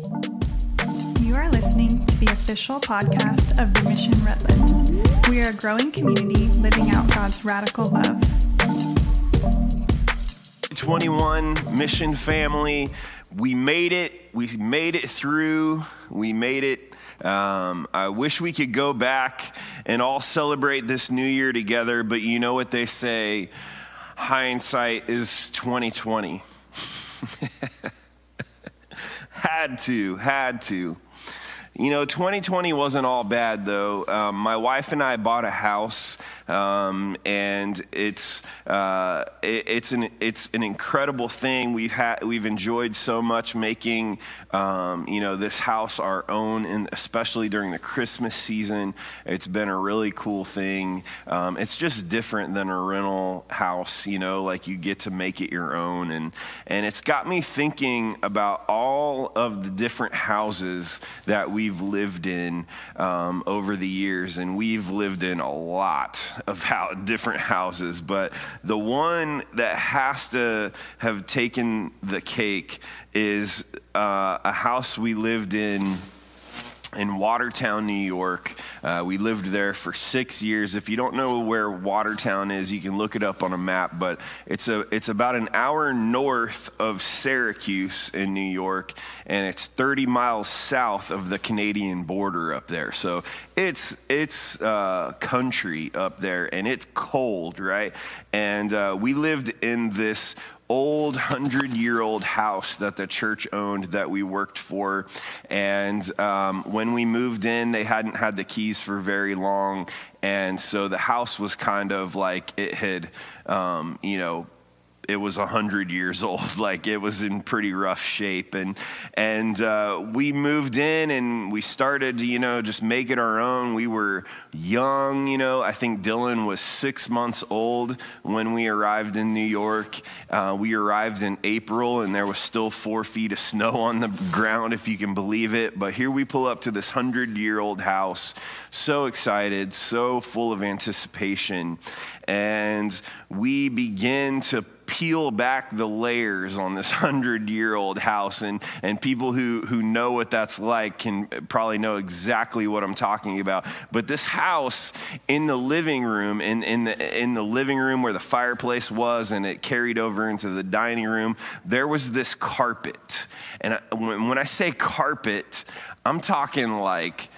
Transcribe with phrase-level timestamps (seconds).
[0.00, 5.28] You are listening to the official podcast of the Mission Redlands.
[5.28, 8.18] We are a growing community living out God's radical love.
[10.74, 12.88] 21 mission family.
[13.36, 14.30] We made it.
[14.32, 15.82] We made it through.
[16.08, 16.94] We made it.
[17.22, 19.54] Um, I wish we could go back
[19.84, 23.50] and all celebrate this new year together, but you know what they say
[24.16, 26.42] hindsight is 2020.
[29.40, 30.96] had to, had to.
[31.74, 34.04] You know, 2020 wasn't all bad though.
[34.06, 36.18] Um, my wife and I bought a house,
[36.50, 41.72] um, and it's uh, it, it's an it's an incredible thing.
[41.72, 44.18] We've had we've enjoyed so much making
[44.50, 49.68] um, you know this house our own, and especially during the Christmas season, it's been
[49.68, 51.04] a really cool thing.
[51.26, 55.40] Um, it's just different than a rental house, you know, like you get to make
[55.40, 56.32] it your own, and
[56.66, 62.66] and it's got me thinking about all of the different houses that we've lived in
[62.96, 68.00] um, over the years, and we've lived in a lot of how, different houses.
[68.00, 68.32] But
[68.64, 72.80] the one that has to have taken the cake
[73.14, 75.94] is uh, a house we lived in
[76.96, 78.54] in Watertown, New York.
[78.82, 80.74] Uh, we lived there for six years.
[80.74, 83.98] If you don't know where Watertown is, you can look it up on a map.
[83.98, 88.92] But it's a it's about an hour north of Syracuse in New York,
[89.26, 92.92] and it's 30 miles south of the Canadian border up there.
[92.92, 93.22] So
[93.56, 97.94] it's it's uh, country up there, and it's cold, right?
[98.32, 100.34] And uh, we lived in this
[100.70, 105.06] old hundred year old house that the church owned that we worked for.
[105.50, 109.88] And um, when we moved in, they hadn't had the keys for very long.
[110.22, 113.10] And so the house was kind of like it had,
[113.46, 114.46] um, you know,
[115.08, 116.40] it was 100 years old.
[116.60, 118.54] Like it was in pretty rough shape.
[118.54, 118.76] And
[119.14, 123.74] and uh, we moved in and we started you know just make it our own.
[123.74, 125.62] We were young you know.
[125.62, 130.00] I think dylan was six months old when we arrived in new york.
[130.28, 134.12] Uh, we arrived in april and there was still four feet of snow on the
[134.32, 135.78] ground if you can believe it.
[135.78, 138.34] But here we pull up to this 100 year old house
[138.70, 141.78] so excited so full of anticipation.
[142.24, 148.42] And we begin to peel back the layers on this hundred year old house.
[148.42, 152.96] And, and people who, who know what that's like can probably know exactly what I'm
[152.96, 153.64] talking about.
[153.92, 154.92] But this house
[155.28, 159.30] in the living room, in, in, the, in the living room where the fireplace was,
[159.30, 163.26] and it carried over into the dining room, there was this carpet.
[163.60, 165.64] And I, when, when I say carpet,
[166.04, 167.28] I'm talking like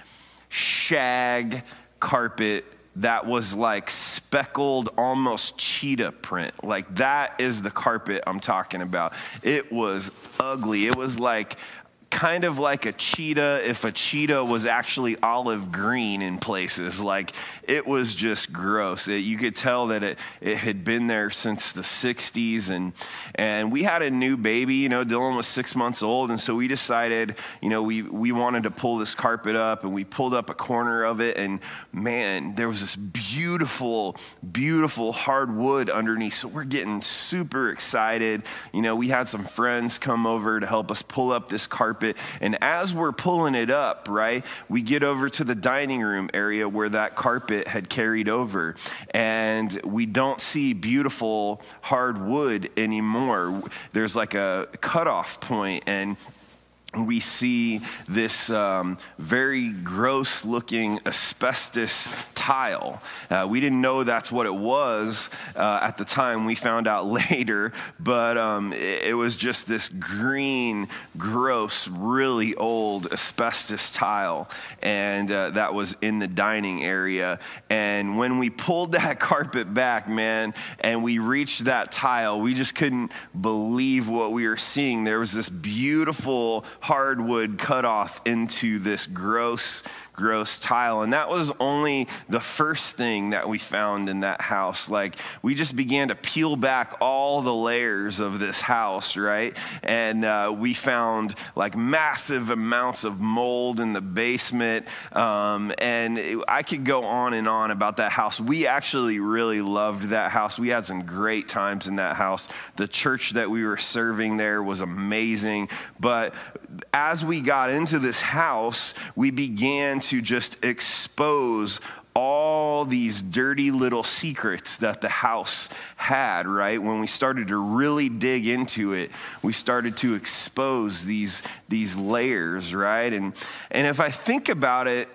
[0.49, 1.65] shag
[2.01, 2.65] carpet
[2.97, 3.91] that was like
[4.33, 6.65] speckled, almost cheetah print.
[6.65, 9.13] Like that is the carpet I'm talking about.
[9.43, 10.11] It was
[10.41, 10.87] ugly.
[10.87, 11.59] It was like
[12.23, 17.01] kind of like a cheetah if a cheetah was actually olive green in places.
[17.01, 17.33] Like
[17.65, 19.09] it was just gross.
[19.09, 22.71] It, you could tell that it, it had been there since the 60s.
[22.71, 22.93] And,
[23.35, 26.31] and we had a new baby, you know, Dylan was six months old.
[26.31, 29.93] And so we decided, you know, we, we wanted to pull this carpet up and
[29.93, 31.37] we pulled up a corner of it.
[31.37, 31.59] And
[31.93, 34.15] man, there was this beautiful,
[34.53, 36.35] beautiful hardwood underneath.
[36.35, 38.45] So we're getting super excited.
[38.73, 42.12] You know, we had some friends come over to help us pull up this carpet
[42.13, 42.39] carpet.
[42.41, 46.69] And as we're pulling it up, right, we get over to the dining room area
[46.69, 48.75] where that carpet had carried over.
[49.11, 53.63] And we don't see beautiful hardwood anymore.
[53.93, 56.17] There's like a cutoff point, and
[56.99, 63.01] we see this um, very gross looking asbestos tile.
[63.31, 66.45] Uh, we didn't know that's what it was uh, at the time.
[66.45, 73.11] We found out later, but um, it, it, was just this green, gross, really old
[73.13, 74.51] asbestos tile,
[74.83, 77.39] and uh, that was in the dining area.
[77.71, 82.75] And when we pulled that carpet back, man, and we reached that tile, we just
[82.75, 85.05] couldn't believe what we were seeing.
[85.05, 89.85] There was this beautiful hardwood cut off into this gross
[90.23, 91.03] gross tile.
[91.03, 94.89] And that was only the first thing that we found in that house.
[94.89, 99.57] Like, we just began to peel back all the layers of this house, right?
[99.83, 104.87] And uh, we found like massive amounts of mold in the basement.
[105.13, 108.41] Um, and it, I could go on and on about that house.
[108.41, 110.57] We actually really loved that house.
[110.57, 112.49] We had some great times in that house.
[112.77, 115.69] The church that we were serving there was amazing.
[115.99, 116.33] But
[116.93, 121.81] as we got into this house, we began to just expose
[122.15, 126.81] all these dirty little secrets that the house had, right?
[126.81, 129.11] When we started to really dig into it,
[129.43, 133.13] we started to expose these, these layers, right?
[133.13, 133.33] And,
[133.71, 135.09] and if I think about it,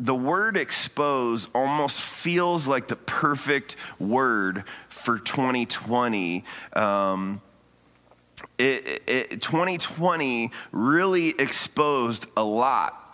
[0.00, 6.44] the word expose almost feels like the perfect word for 2020.
[6.74, 7.40] Um,
[8.58, 13.07] it, it, 2020 really exposed a lot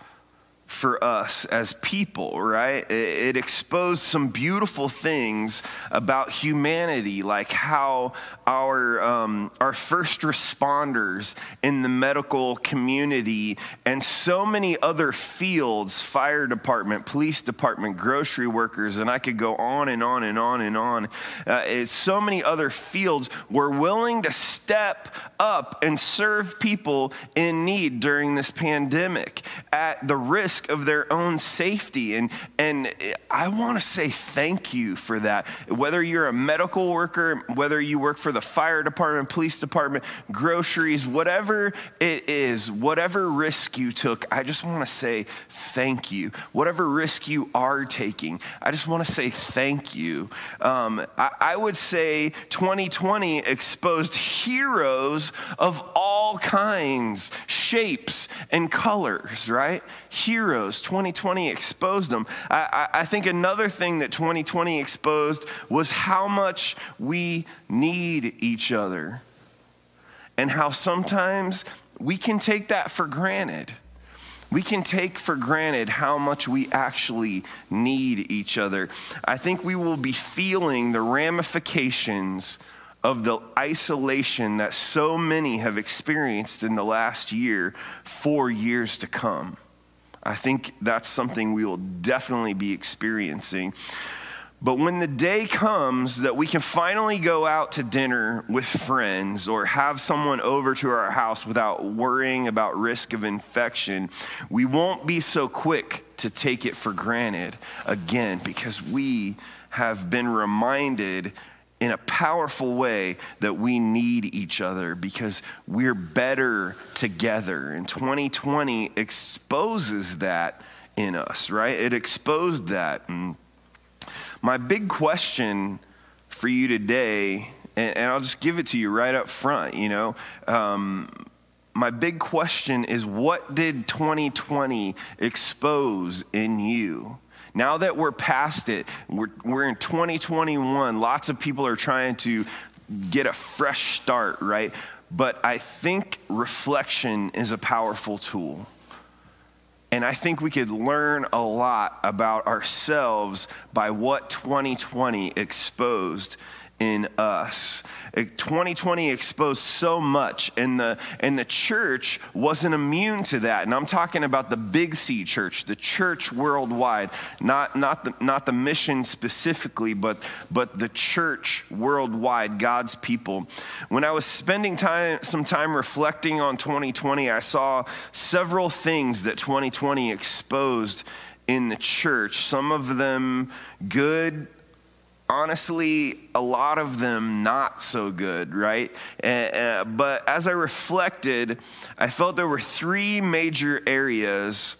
[0.75, 2.85] for us as people, right?
[2.91, 8.13] It, exposed some beautiful things about humanity, like how
[8.47, 16.47] our, um, our first responders in the medical community and so many other fields fire
[16.47, 20.77] department, police department, grocery workers, and I could go on and on and on and
[20.77, 21.09] on.
[21.45, 27.99] Uh, so many other fields were willing to step up and serve people in need
[27.99, 29.41] during this pandemic
[29.71, 32.15] at the risk of their own safety.
[32.15, 32.93] And, and
[33.29, 35.47] I want to say thank you for that.
[35.67, 41.07] Whether you're a medical worker, whether you work for the fire department, police department, groceries,
[41.07, 46.29] whatever it is, whatever risk you took, I just want to say thank you.
[46.51, 50.29] Whatever risk you are taking, I just want to say thank you.
[50.61, 59.81] Um, I, I would say 2020 exposed heroes of all kinds, shapes, and colors, right?
[60.09, 60.81] Heroes heroes.
[60.81, 62.25] 2020 exposed them.
[62.49, 67.45] I, I, I think another thing that 2020 exposed was how much we
[68.25, 69.21] need each other
[70.37, 71.63] and how sometimes
[71.99, 73.71] we can take that for granted.
[74.51, 78.89] We can take for granted how much we actually need each other.
[79.25, 82.59] I think we will be feeling the ramifications
[83.03, 87.71] of the isolation that so many have experienced in the last year
[88.03, 89.57] for years to come.
[90.23, 93.73] I think that's something we will definitely be experiencing.
[94.65, 99.47] But when the day comes that we can finally go out to dinner with friends
[99.47, 104.09] or have someone over to our house without worrying about risk of infection,
[104.49, 109.35] we won't be so quick to take it for granted again because we
[109.69, 111.31] have been reminded
[111.79, 117.69] in a powerful way that we need each other because we're better together.
[117.69, 120.59] And 2020 exposes that
[120.97, 121.79] in us, right?
[121.79, 123.07] It exposed that.
[123.07, 123.35] And
[124.45, 125.79] my big question
[126.29, 129.89] for you today, and, and I'll just give it to you right up front, you
[129.89, 130.15] know.
[130.47, 131.09] Um,
[131.73, 137.17] my big question is what did 2020 expose in you?
[137.55, 142.45] Now that we're past it, we're, we're in 2021, lots of people are trying to
[143.09, 144.71] get a fresh start, right?
[145.09, 148.67] But I think reflection is a powerful tool.
[149.91, 156.37] And I think we could learn a lot about ourselves by what 2020 exposed
[156.79, 157.83] in us.
[158.15, 163.63] 2020 exposed so much, and the, and the church wasn't immune to that.
[163.63, 168.45] And I'm talking about the Big C church, the church worldwide, not, not, the, not
[168.45, 170.17] the mission specifically, but,
[170.51, 173.47] but the church worldwide, God's people.
[173.89, 179.37] When I was spending time, some time reflecting on 2020, I saw several things that
[179.37, 181.07] 2020 exposed
[181.47, 183.51] in the church, some of them
[183.87, 184.47] good,
[185.29, 188.91] honestly, a lot of them not so good, right?
[189.23, 191.59] Uh, but as I reflected,
[191.97, 194.75] I felt there were three major areas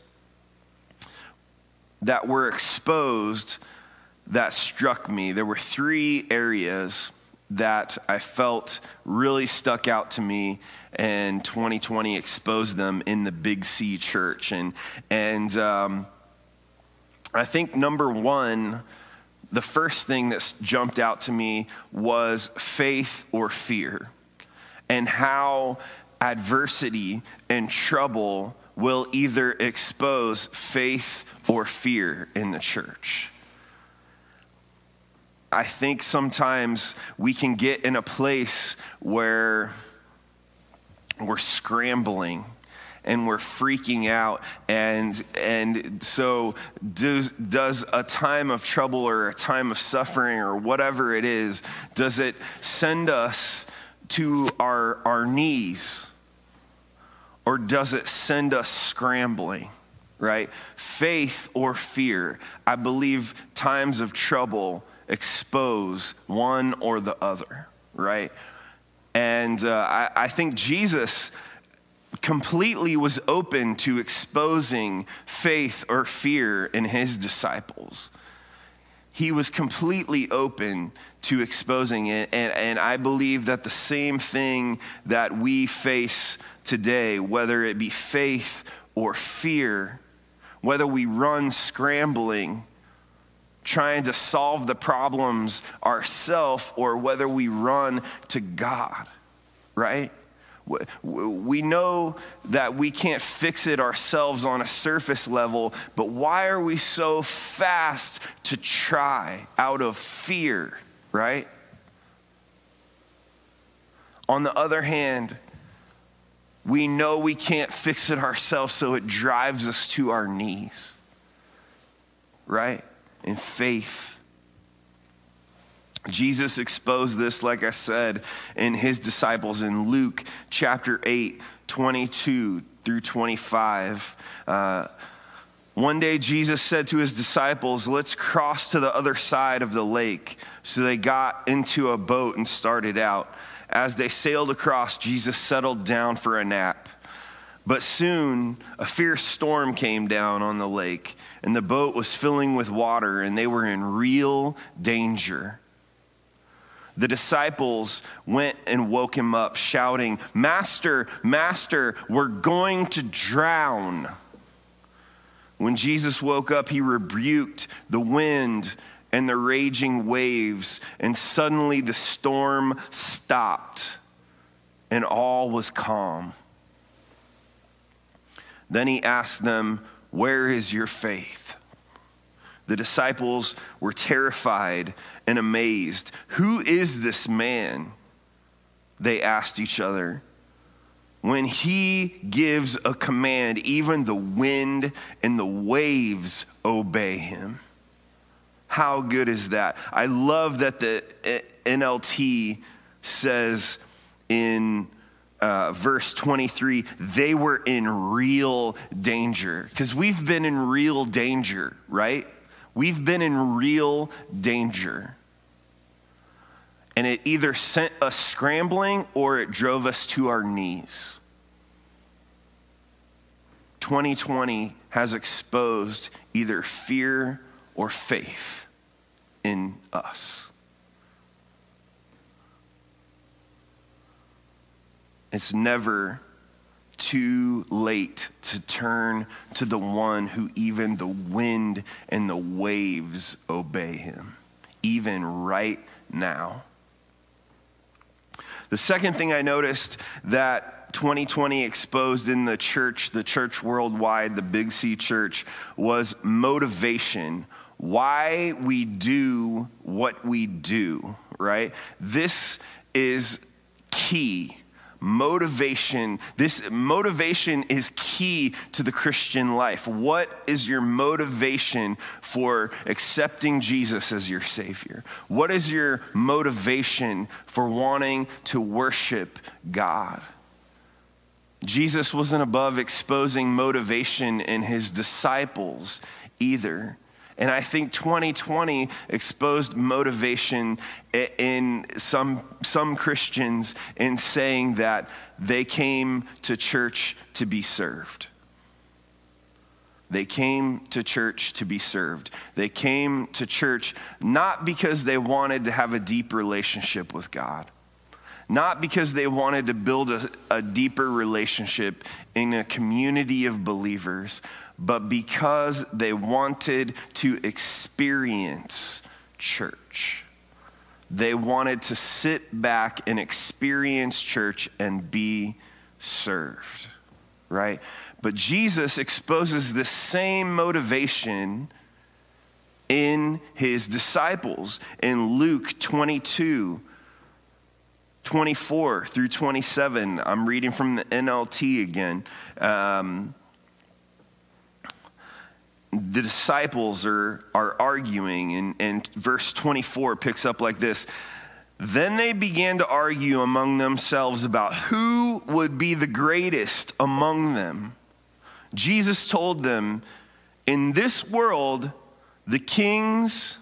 [2.01, 3.57] that were exposed
[4.27, 5.31] that struck me.
[5.31, 7.11] There were three areas
[7.51, 10.59] that I felt really stuck out to me,
[10.93, 14.51] and 2020 exposed them in the Big C church.
[14.51, 14.73] And,
[15.09, 16.07] and um,
[17.33, 18.81] I think number one,
[19.55, 24.11] the first thing that jumped out to me was faith or fear,
[24.89, 25.77] and how
[26.21, 33.31] adversity and trouble will either expose faith or fear in the church.
[35.51, 39.71] I think sometimes we can get in a place where
[41.19, 42.43] we're scrambling
[43.05, 44.41] and we're freaking out.
[44.67, 46.55] And, and so,
[46.93, 51.63] does, does a time of trouble or a time of suffering or whatever it is,
[51.93, 53.65] does it send us
[54.09, 56.09] to our, our knees?
[57.45, 59.69] Or does it send us scrambling?
[60.17, 60.49] Right?
[60.75, 62.39] Faith or fear.
[62.65, 68.31] I believe times of trouble expose one or the other, right?
[69.13, 71.31] And uh, I, I think Jesus
[72.25, 78.09] completely was open to exposing faith or fear in his disciples.
[79.15, 80.91] he was completely open
[81.21, 82.27] to exposing it.
[82.33, 87.89] And, and I believe that the same thing that we face today, whether it be
[87.89, 90.01] faith or fear,
[90.59, 92.65] whether we run scrambling,
[93.63, 99.07] trying to solve the problems ourselves, or whether we run to God,
[99.75, 100.11] right?
[101.03, 106.61] We know that we can't fix it ourselves on a surface level, but why are
[106.61, 110.79] we so fast to try out of fear,
[111.11, 111.47] right?
[114.27, 115.37] On the other hand,
[116.65, 120.95] we know we can't fix it ourselves, so it drives us to our knees,
[122.47, 122.83] right?
[123.23, 124.14] In faith
[126.09, 128.21] Jesus exposed this, like I said,
[128.55, 134.15] in his disciples in Luke chapter 8, 22 through 25.
[134.47, 134.87] Uh,
[135.73, 139.83] one day, Jesus said to his disciples, Let's cross to the other side of the
[139.83, 140.37] lake.
[140.63, 143.33] So they got into a boat and started out.
[143.69, 146.87] As they sailed across, Jesus settled down for a nap.
[147.67, 152.55] But soon, a fierce storm came down on the lake, and the boat was filling
[152.55, 155.59] with water, and they were in real danger
[156.97, 164.07] the disciples went and woke him up, shouting, Master, Master, we're going to drown.
[165.57, 168.75] When Jesus woke up, he rebuked the wind
[169.11, 173.97] and the raging waves, and suddenly the storm stopped
[174.91, 176.33] and all was calm.
[178.69, 181.55] Then he asked them, Where is your faith?
[182.67, 184.93] The disciples were terrified
[185.27, 186.11] and amazed.
[186.29, 187.91] Who is this man?
[188.99, 190.23] They asked each other.
[191.21, 194.91] When he gives a command, even the wind
[195.23, 197.59] and the waves obey him.
[198.67, 199.77] How good is that?
[199.91, 201.03] I love that the
[201.65, 202.59] NLT
[203.01, 203.77] says
[204.29, 204.87] in
[205.39, 212.27] uh, verse 23 they were in real danger because we've been in real danger, right?
[212.75, 215.15] We've been in real danger.
[216.97, 221.19] And it either sent us scrambling or it drove us to our knees.
[223.79, 227.41] 2020 has exposed either fear
[227.75, 228.67] or faith
[229.43, 230.51] in us.
[235.31, 236.21] It's never
[236.97, 243.93] too late to turn to the one who even the wind and the waves obey
[243.93, 244.35] him,
[244.83, 245.79] even right
[246.11, 246.63] now.
[248.69, 254.41] The second thing I noticed that 2020 exposed in the church, the church worldwide, the
[254.41, 257.45] Big C church, was motivation.
[257.77, 261.73] Why we do what we do, right?
[261.99, 262.59] This
[262.93, 263.39] is
[263.91, 264.57] key
[265.05, 266.19] motivation.
[266.35, 269.87] This motivation is key to the christian life.
[269.87, 275.03] What is your motivation for accepting jesus as your savior?
[275.27, 279.37] What is your motivation for wanting to worship
[279.71, 280.23] god?
[281.63, 286.01] Jesus wasn't above exposing motivation in his disciples
[286.39, 286.97] either
[287.37, 290.77] and I think 2020 exposed motivation
[291.13, 298.27] in some, some Christians in saying that they came to church to be served.
[300.09, 302.29] They came to church to be served.
[302.53, 307.65] They came to church not because they wanted to have a deep relationship with God,
[308.47, 312.03] not because they wanted to build a, a deeper relationship
[312.35, 314.41] in a community of believers,
[314.77, 319.01] but because they wanted to experience
[319.37, 320.23] church.
[321.09, 325.55] They wanted to sit back and experience church and be
[325.99, 326.87] served,
[327.47, 327.79] right?
[328.21, 331.69] But Jesus exposes the same motivation
[332.89, 336.81] in his disciples in Luke 22.
[338.23, 340.19] 24 through 27.
[340.25, 342.23] I'm reading from the NLT again.
[342.57, 343.35] Um,
[346.13, 351.05] the disciples are, are arguing, and, and verse 24 picks up like this.
[351.77, 357.95] Then they began to argue among themselves about who would be the greatest among them.
[358.73, 360.01] Jesus told them,
[360.65, 361.91] In this world,
[362.47, 363.57] the kings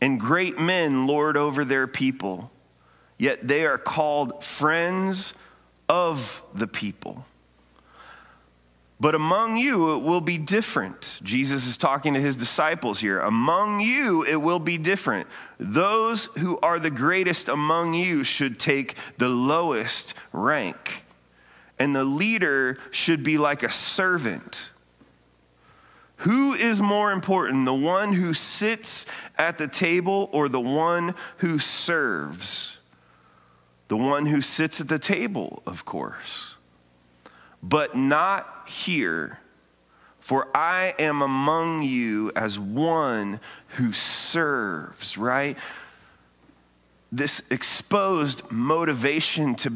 [0.00, 2.50] and great men lord over their people,
[3.18, 5.34] yet they are called friends
[5.88, 7.24] of the people.
[8.98, 11.20] But among you, it will be different.
[11.22, 13.20] Jesus is talking to his disciples here.
[13.20, 15.28] Among you, it will be different.
[15.58, 21.04] Those who are the greatest among you should take the lowest rank,
[21.78, 24.70] and the leader should be like a servant.
[26.20, 29.04] Who is more important, the one who sits
[29.36, 32.78] at the table or the one who serves?
[33.88, 36.55] The one who sits at the table, of course
[37.68, 39.40] but not here.
[40.20, 43.40] For I am among you as one
[43.76, 45.56] who serves, right?
[47.12, 49.72] This exposed motivation to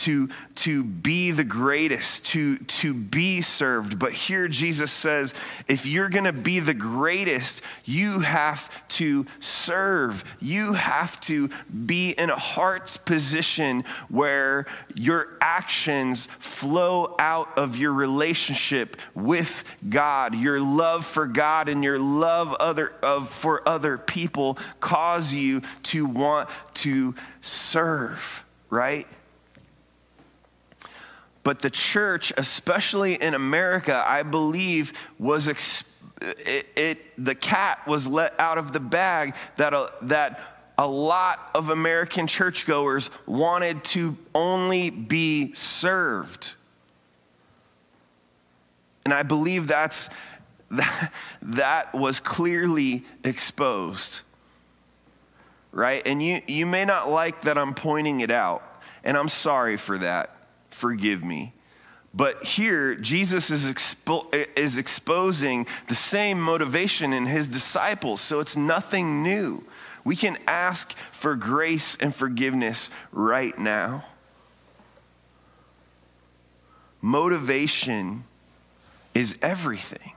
[0.00, 3.98] to, to be the greatest, to, to be served.
[3.98, 5.34] But here Jesus says,
[5.68, 10.24] if you're gonna be the greatest, you have to serve.
[10.40, 11.50] You have to
[11.86, 20.34] be in a heart's position where your actions flow out of your relationship with God.
[20.34, 26.06] Your love for God and your love other, of, for other people cause you to
[26.06, 29.06] want to serve, right?
[31.42, 35.48] But the church, especially in America, I believe was
[36.20, 40.40] it, it, the cat was let out of the bag that a, that
[40.76, 46.54] a lot of American churchgoers wanted to only be served.
[49.04, 50.10] And I believe that's
[50.70, 51.12] that,
[51.42, 54.20] that was clearly exposed.
[55.72, 56.02] Right?
[56.06, 58.62] And you, you may not like that I'm pointing it out,
[59.04, 60.36] and I'm sorry for that
[60.70, 61.52] forgive me.
[62.12, 68.56] But here, Jesus is, expo- is exposing the same motivation in his disciples, so it's
[68.56, 69.64] nothing new.
[70.02, 74.06] We can ask for grace and forgiveness right now.
[77.00, 78.24] Motivation
[79.14, 80.12] is everything.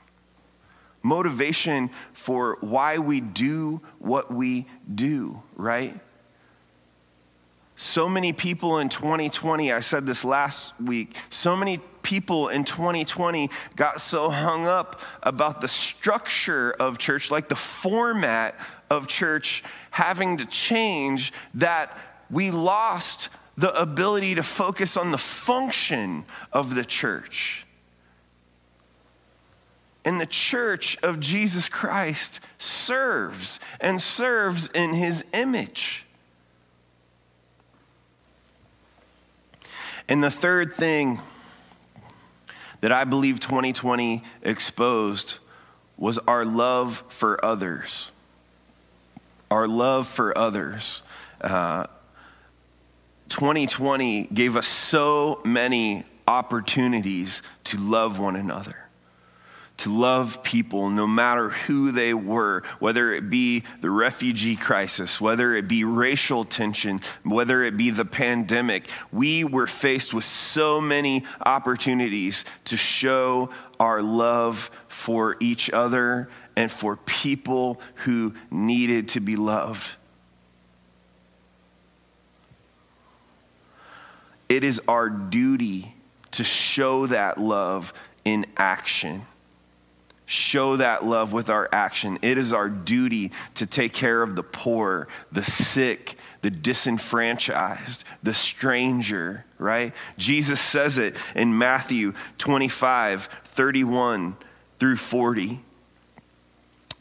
[1.03, 5.99] Motivation for why we do what we do, right?
[7.75, 13.49] So many people in 2020, I said this last week, so many people in 2020
[13.75, 18.55] got so hung up about the structure of church, like the format
[18.89, 21.97] of church having to change, that
[22.29, 27.62] we lost the ability to focus on the function of the church.
[30.05, 36.05] And the church of Jesus Christ serves and serves in his image.
[40.09, 41.19] And the third thing
[42.81, 45.39] that I believe 2020 exposed
[45.97, 48.11] was our love for others.
[49.49, 51.01] Our love for others.
[51.39, 51.87] Uh,
[53.29, 58.82] 2020 gave us so many opportunities to love one another
[59.77, 65.53] to love people no matter who they were, whether it be the refugee crisis, whether
[65.55, 68.87] it be racial tension, whether it be the pandemic.
[69.11, 76.69] We were faced with so many opportunities to show our love for each other and
[76.69, 79.95] for people who needed to be loved.
[84.49, 85.95] It is our duty
[86.31, 87.91] to show that love
[88.23, 89.25] in action
[90.25, 92.17] show that love with our action.
[92.21, 98.33] It is our duty to take care of the poor, the sick, the disenfranchised, the
[98.33, 99.93] stranger, right?
[100.17, 104.37] Jesus says it in Matthew 25, 31
[104.79, 105.59] through 40.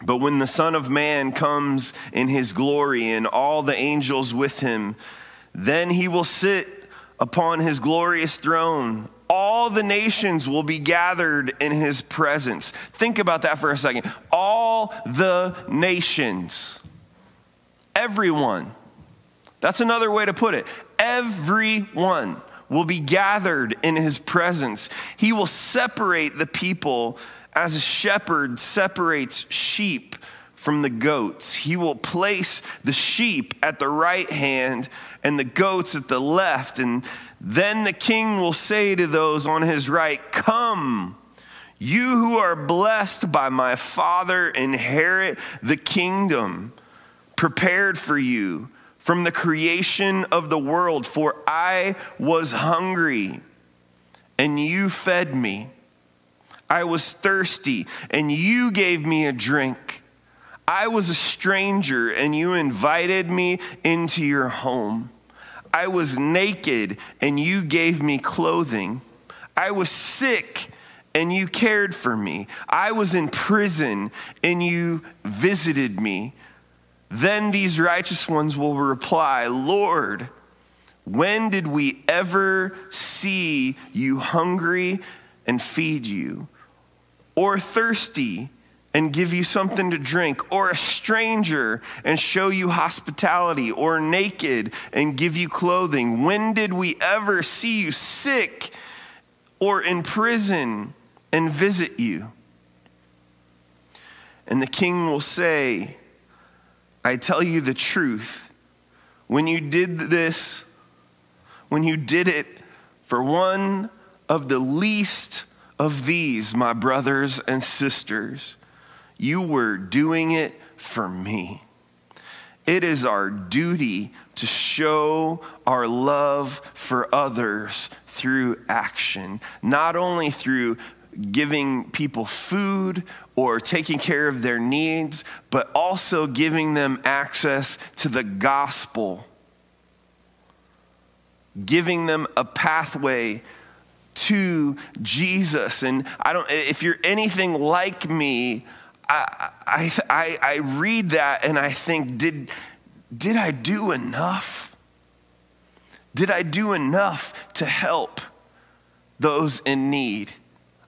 [0.04, 4.60] But when the Son of Man comes in his glory and all the angels with
[4.60, 4.96] him,
[5.54, 6.68] then he will sit
[7.20, 12.70] upon his glorious throne all the nations will be gathered in his presence.
[12.70, 14.12] Think about that for a second.
[14.30, 16.80] All the nations,
[17.96, 18.70] everyone.
[19.60, 20.66] That's another way to put it.
[20.98, 24.90] Everyone will be gathered in his presence.
[25.16, 27.16] He will separate the people
[27.54, 30.14] as a shepherd separates sheep
[30.56, 31.54] from the goats.
[31.54, 34.90] He will place the sheep at the right hand
[35.24, 36.78] and the goats at the left.
[36.78, 37.02] And
[37.44, 41.18] then the king will say to those on his right, Come,
[41.76, 46.72] you who are blessed by my Father, inherit the kingdom
[47.34, 51.04] prepared for you from the creation of the world.
[51.04, 53.40] For I was hungry,
[54.38, 55.70] and you fed me.
[56.70, 60.04] I was thirsty, and you gave me a drink.
[60.68, 65.10] I was a stranger, and you invited me into your home.
[65.72, 69.00] I was naked and you gave me clothing.
[69.56, 70.68] I was sick
[71.14, 72.46] and you cared for me.
[72.68, 74.10] I was in prison
[74.42, 76.34] and you visited me.
[77.10, 80.28] Then these righteous ones will reply, Lord,
[81.04, 85.00] when did we ever see you hungry
[85.46, 86.48] and feed you,
[87.34, 88.48] or thirsty
[88.94, 94.72] and give you something to drink, or a stranger and show you hospitality, or naked
[94.92, 96.24] and give you clothing?
[96.24, 98.70] When did we ever see you sick
[99.58, 100.92] or in prison
[101.32, 102.32] and visit you?
[104.46, 105.96] And the king will say,
[107.04, 108.52] I tell you the truth.
[109.26, 110.64] When you did this,
[111.70, 112.46] when you did it
[113.06, 113.88] for one
[114.28, 115.44] of the least
[115.78, 118.58] of these, my brothers and sisters,
[119.22, 121.62] you were doing it for me.
[122.66, 130.76] It is our duty to show our love for others through action, not only through
[131.30, 133.02] giving people food
[133.36, 139.26] or taking care of their needs, but also giving them access to the gospel
[141.66, 143.42] giving them a pathway
[144.14, 145.82] to Jesus.
[145.82, 148.64] And I don't, if you're anything like me,
[149.12, 152.50] I, I, I, read that and I think, did,
[153.14, 154.74] did I do enough?
[156.14, 158.22] Did I do enough to help
[159.20, 160.32] those in need?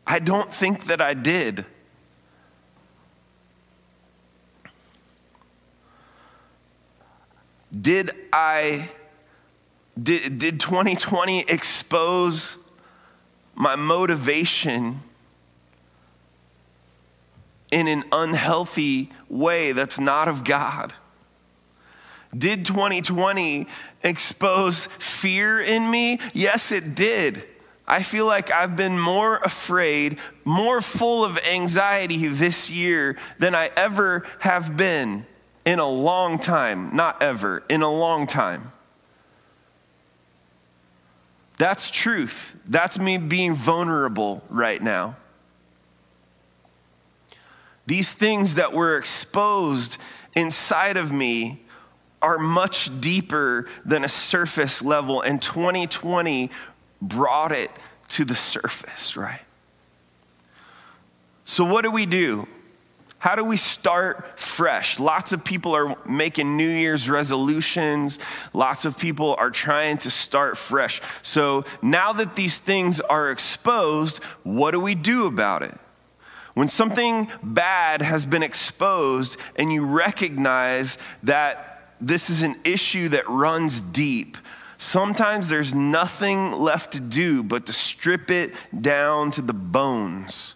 [0.06, 1.66] I don't think that I did.
[7.78, 8.90] Did I
[10.02, 12.56] did, did 2020 expose
[13.54, 15.00] my motivation
[17.74, 20.94] in an unhealthy way that's not of God?
[22.36, 23.66] Did 2020
[24.04, 26.20] expose fear in me?
[26.32, 27.44] Yes, it did.
[27.84, 33.72] I feel like I've been more afraid, more full of anxiety this year than I
[33.76, 35.26] ever have been
[35.64, 36.94] in a long time.
[36.94, 38.70] Not ever, in a long time.
[41.58, 42.56] That's truth.
[42.66, 45.16] That's me being vulnerable right now.
[47.86, 49.98] These things that were exposed
[50.34, 51.60] inside of me
[52.22, 56.50] are much deeper than a surface level, and 2020
[57.02, 57.70] brought it
[58.08, 59.42] to the surface, right?
[61.44, 62.46] So, what do we do?
[63.24, 65.00] How do we start fresh?
[65.00, 68.18] Lots of people are making New Year's resolutions.
[68.52, 71.00] Lots of people are trying to start fresh.
[71.22, 75.74] So now that these things are exposed, what do we do about it?
[76.54, 83.28] When something bad has been exposed and you recognize that this is an issue that
[83.28, 84.36] runs deep,
[84.78, 90.54] sometimes there's nothing left to do but to strip it down to the bones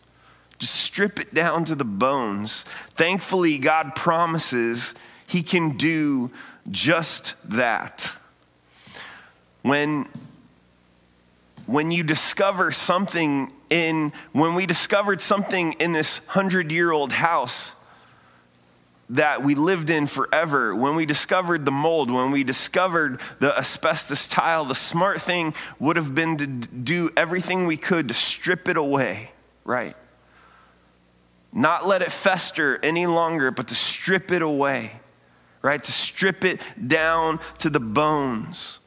[0.59, 2.65] just strip it down to the bones.
[2.97, 4.95] Thankfully, God promises
[5.27, 6.31] He can do
[6.71, 8.13] just that.
[9.63, 10.09] When,
[11.67, 17.75] when you discover something in, when we discovered something in this hundred year old house
[19.11, 24.29] that we lived in forever, when we discovered the mold, when we discovered the asbestos
[24.29, 28.77] tile, the smart thing would have been to do everything we could to strip it
[28.77, 29.31] away,
[29.65, 29.97] right?
[31.53, 34.93] Not let it fester any longer, but to strip it away,
[35.63, 35.83] right?
[35.83, 38.81] To strip it down to the bones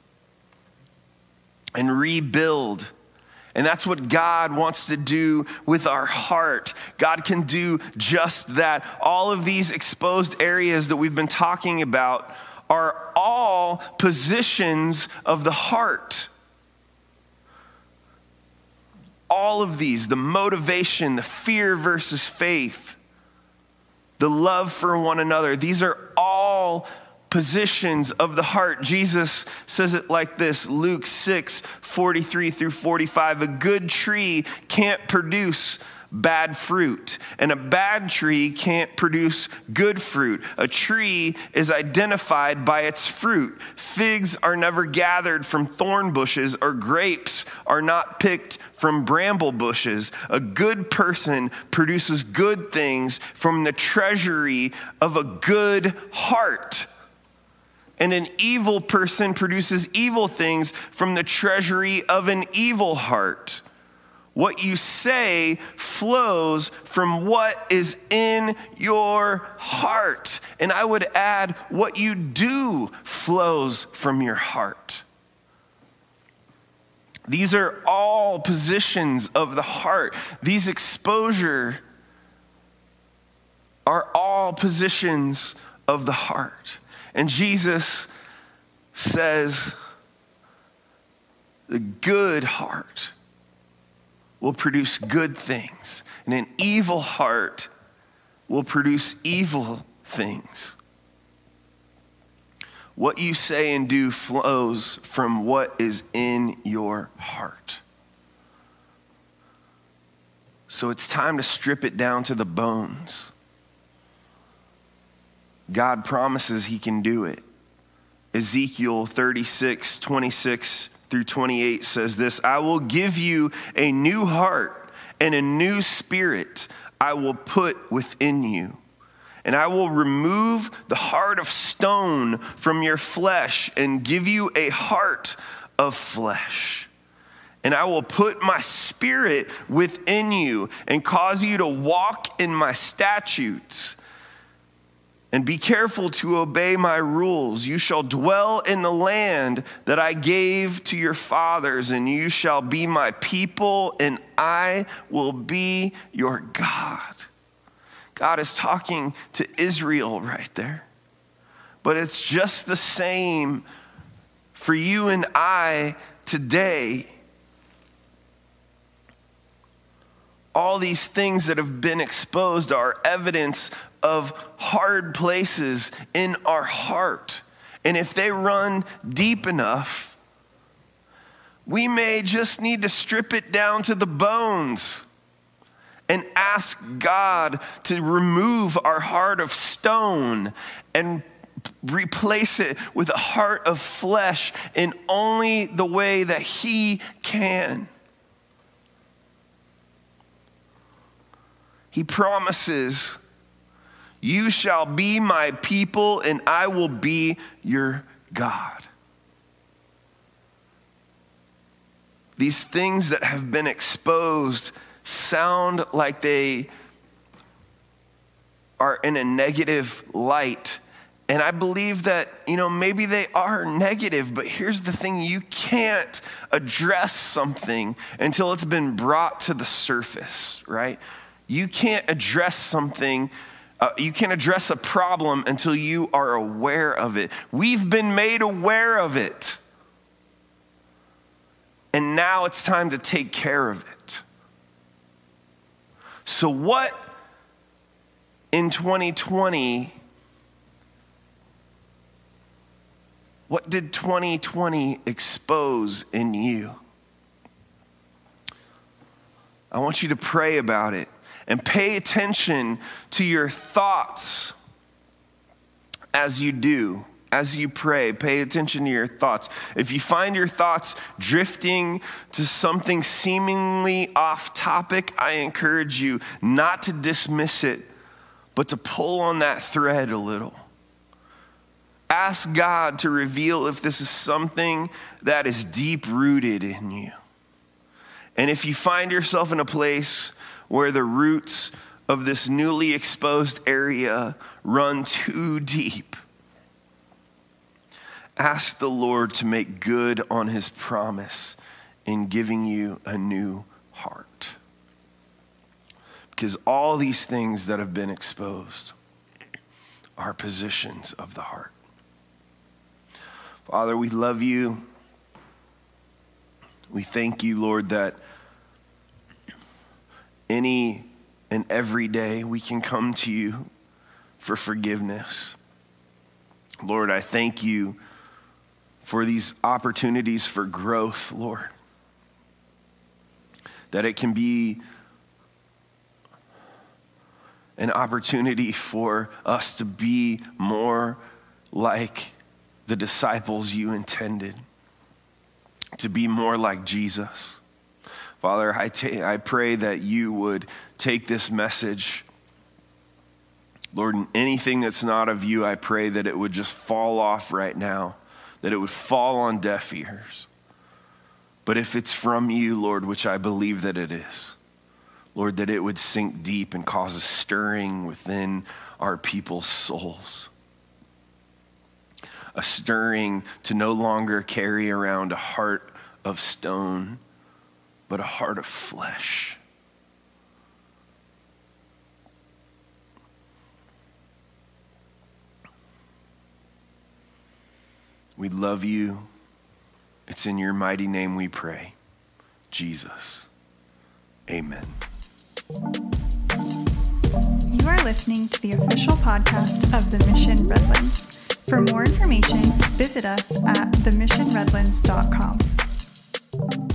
[1.73, 2.91] and rebuild.
[3.53, 6.73] And that's what God wants to do with our heart.
[6.97, 8.85] God can do just that.
[9.01, 12.33] All of these exposed areas that we've been talking about
[12.69, 16.29] are all positions of the heart
[19.31, 22.97] all of these the motivation, the fear versus faith,
[24.19, 26.85] the love for one another these are all
[27.31, 28.83] positions of the heart.
[28.83, 33.41] Jesus says it like this Luke 6 43 through 45.
[33.41, 35.79] A good tree can't produce
[36.11, 40.43] bad fruit, and a bad tree can't produce good fruit.
[40.57, 43.61] A tree is identified by its fruit.
[43.61, 50.11] Figs are never gathered from thorn bushes, or grapes are not picked from bramble bushes.
[50.29, 56.87] A good person produces good things from the treasury of a good heart.
[58.01, 63.61] And an evil person produces evil things from the treasury of an evil heart.
[64.33, 70.39] What you say flows from what is in your heart.
[70.59, 75.03] And I would add, what you do flows from your heart.
[77.27, 80.15] These are all positions of the heart.
[80.41, 81.81] These exposure
[83.85, 85.53] are all positions
[85.87, 86.79] of the heart.
[87.13, 88.07] And Jesus
[88.93, 89.75] says,
[91.67, 93.11] the good heart
[94.39, 97.69] will produce good things, and an evil heart
[98.49, 100.75] will produce evil things.
[102.95, 107.81] What you say and do flows from what is in your heart.
[110.67, 113.31] So it's time to strip it down to the bones.
[115.71, 117.39] God promises he can do it.
[118.33, 125.35] Ezekiel 36, 26 through 28 says this I will give you a new heart and
[125.35, 126.67] a new spirit
[126.99, 128.77] I will put within you.
[129.43, 134.69] And I will remove the heart of stone from your flesh and give you a
[134.69, 135.35] heart
[135.79, 136.87] of flesh.
[137.63, 142.73] And I will put my spirit within you and cause you to walk in my
[142.73, 143.97] statutes
[145.31, 147.65] and be careful to obey my rules.
[147.65, 152.61] You shall dwell in the land that I gave to your fathers, and you shall
[152.61, 157.15] be my people, and I will be your God.
[158.13, 160.83] God is talking to Israel right there.
[161.81, 163.63] But it's just the same
[164.53, 167.07] for you and I today.
[170.53, 173.71] All these things that have been exposed are evidence
[174.03, 177.41] of hard places in our heart.
[177.83, 180.17] And if they run deep enough,
[181.65, 185.05] we may just need to strip it down to the bones
[186.09, 190.53] and ask God to remove our heart of stone
[190.93, 191.23] and
[191.83, 197.87] replace it with a heart of flesh in only the way that He can.
[201.89, 203.17] He promises
[204.21, 208.87] you shall be my people, and I will be your God.
[212.37, 214.71] These things that have been exposed
[215.03, 216.67] sound like they
[218.79, 220.79] are in a negative light.
[221.29, 225.41] And I believe that, you know, maybe they are negative, but here's the thing you
[225.41, 226.19] can't
[226.51, 230.99] address something until it's been brought to the surface, right?
[231.47, 233.29] You can't address something
[233.81, 237.31] uh, you can't address a problem until you are aware of it.
[237.51, 239.57] We've been made aware of it.
[241.91, 244.21] And now it's time to take care of it.
[246.23, 246.93] So, what
[248.51, 249.91] in 2020,
[253.47, 256.75] what did 2020 expose in you?
[259.71, 261.09] I want you to pray about it
[261.47, 262.79] and pay attention
[263.11, 264.53] to your thoughts
[266.13, 267.05] as you do.
[267.31, 269.47] As you pray, pay attention to your thoughts.
[269.77, 272.01] If you find your thoughts drifting
[272.33, 277.79] to something seemingly off topic, I encourage you not to dismiss it,
[278.53, 280.53] but to pull on that thread a little.
[282.09, 284.89] Ask God to reveal if this is something
[285.21, 287.11] that is deep rooted in you.
[288.35, 290.33] And if you find yourself in a place
[290.71, 291.69] where the roots
[292.07, 296.15] of this newly exposed area run too deep.
[298.37, 301.57] Ask the Lord to make good on his promise
[302.05, 304.55] in giving you a new heart.
[306.29, 308.93] Because all these things that have been exposed
[310.17, 311.73] are positions of the heart.
[313.69, 314.77] Father, we love you.
[316.89, 318.15] We thank you, Lord, that
[320.51, 321.05] any
[321.49, 323.69] and every day we can come to you
[324.37, 325.55] for forgiveness.
[326.83, 327.95] Lord, I thank you
[329.03, 331.69] for these opportunities for growth, Lord.
[333.91, 334.81] That it can be
[337.77, 341.17] an opportunity for us to be more
[341.71, 342.33] like
[342.87, 344.55] the disciples you intended,
[345.97, 347.60] to be more like Jesus.
[348.41, 348.89] Father, I,
[349.23, 350.65] I pray that you would
[350.97, 352.25] take this message.
[353.93, 357.53] Lord, and anything that's not of you, I pray that it would just fall off
[357.53, 358.15] right now,
[358.61, 360.47] that it would fall on deaf ears.
[361.65, 364.55] But if it's from you, Lord, which I believe that it is,
[365.35, 368.65] Lord, that it would sink deep and cause a stirring within
[368.99, 370.49] our people's souls.
[372.55, 375.93] A stirring to no longer carry around a heart
[376.25, 377.19] of stone,
[378.11, 379.55] but a heart of flesh.
[388.35, 389.19] We love you.
[390.27, 391.93] It's in your mighty name we pray.
[392.69, 393.47] Jesus.
[394.49, 394.85] Amen.
[397.69, 401.69] You are listening to the official podcast of the Mission Redlands.
[401.69, 406.90] For more information, visit us at themissionredlands.com.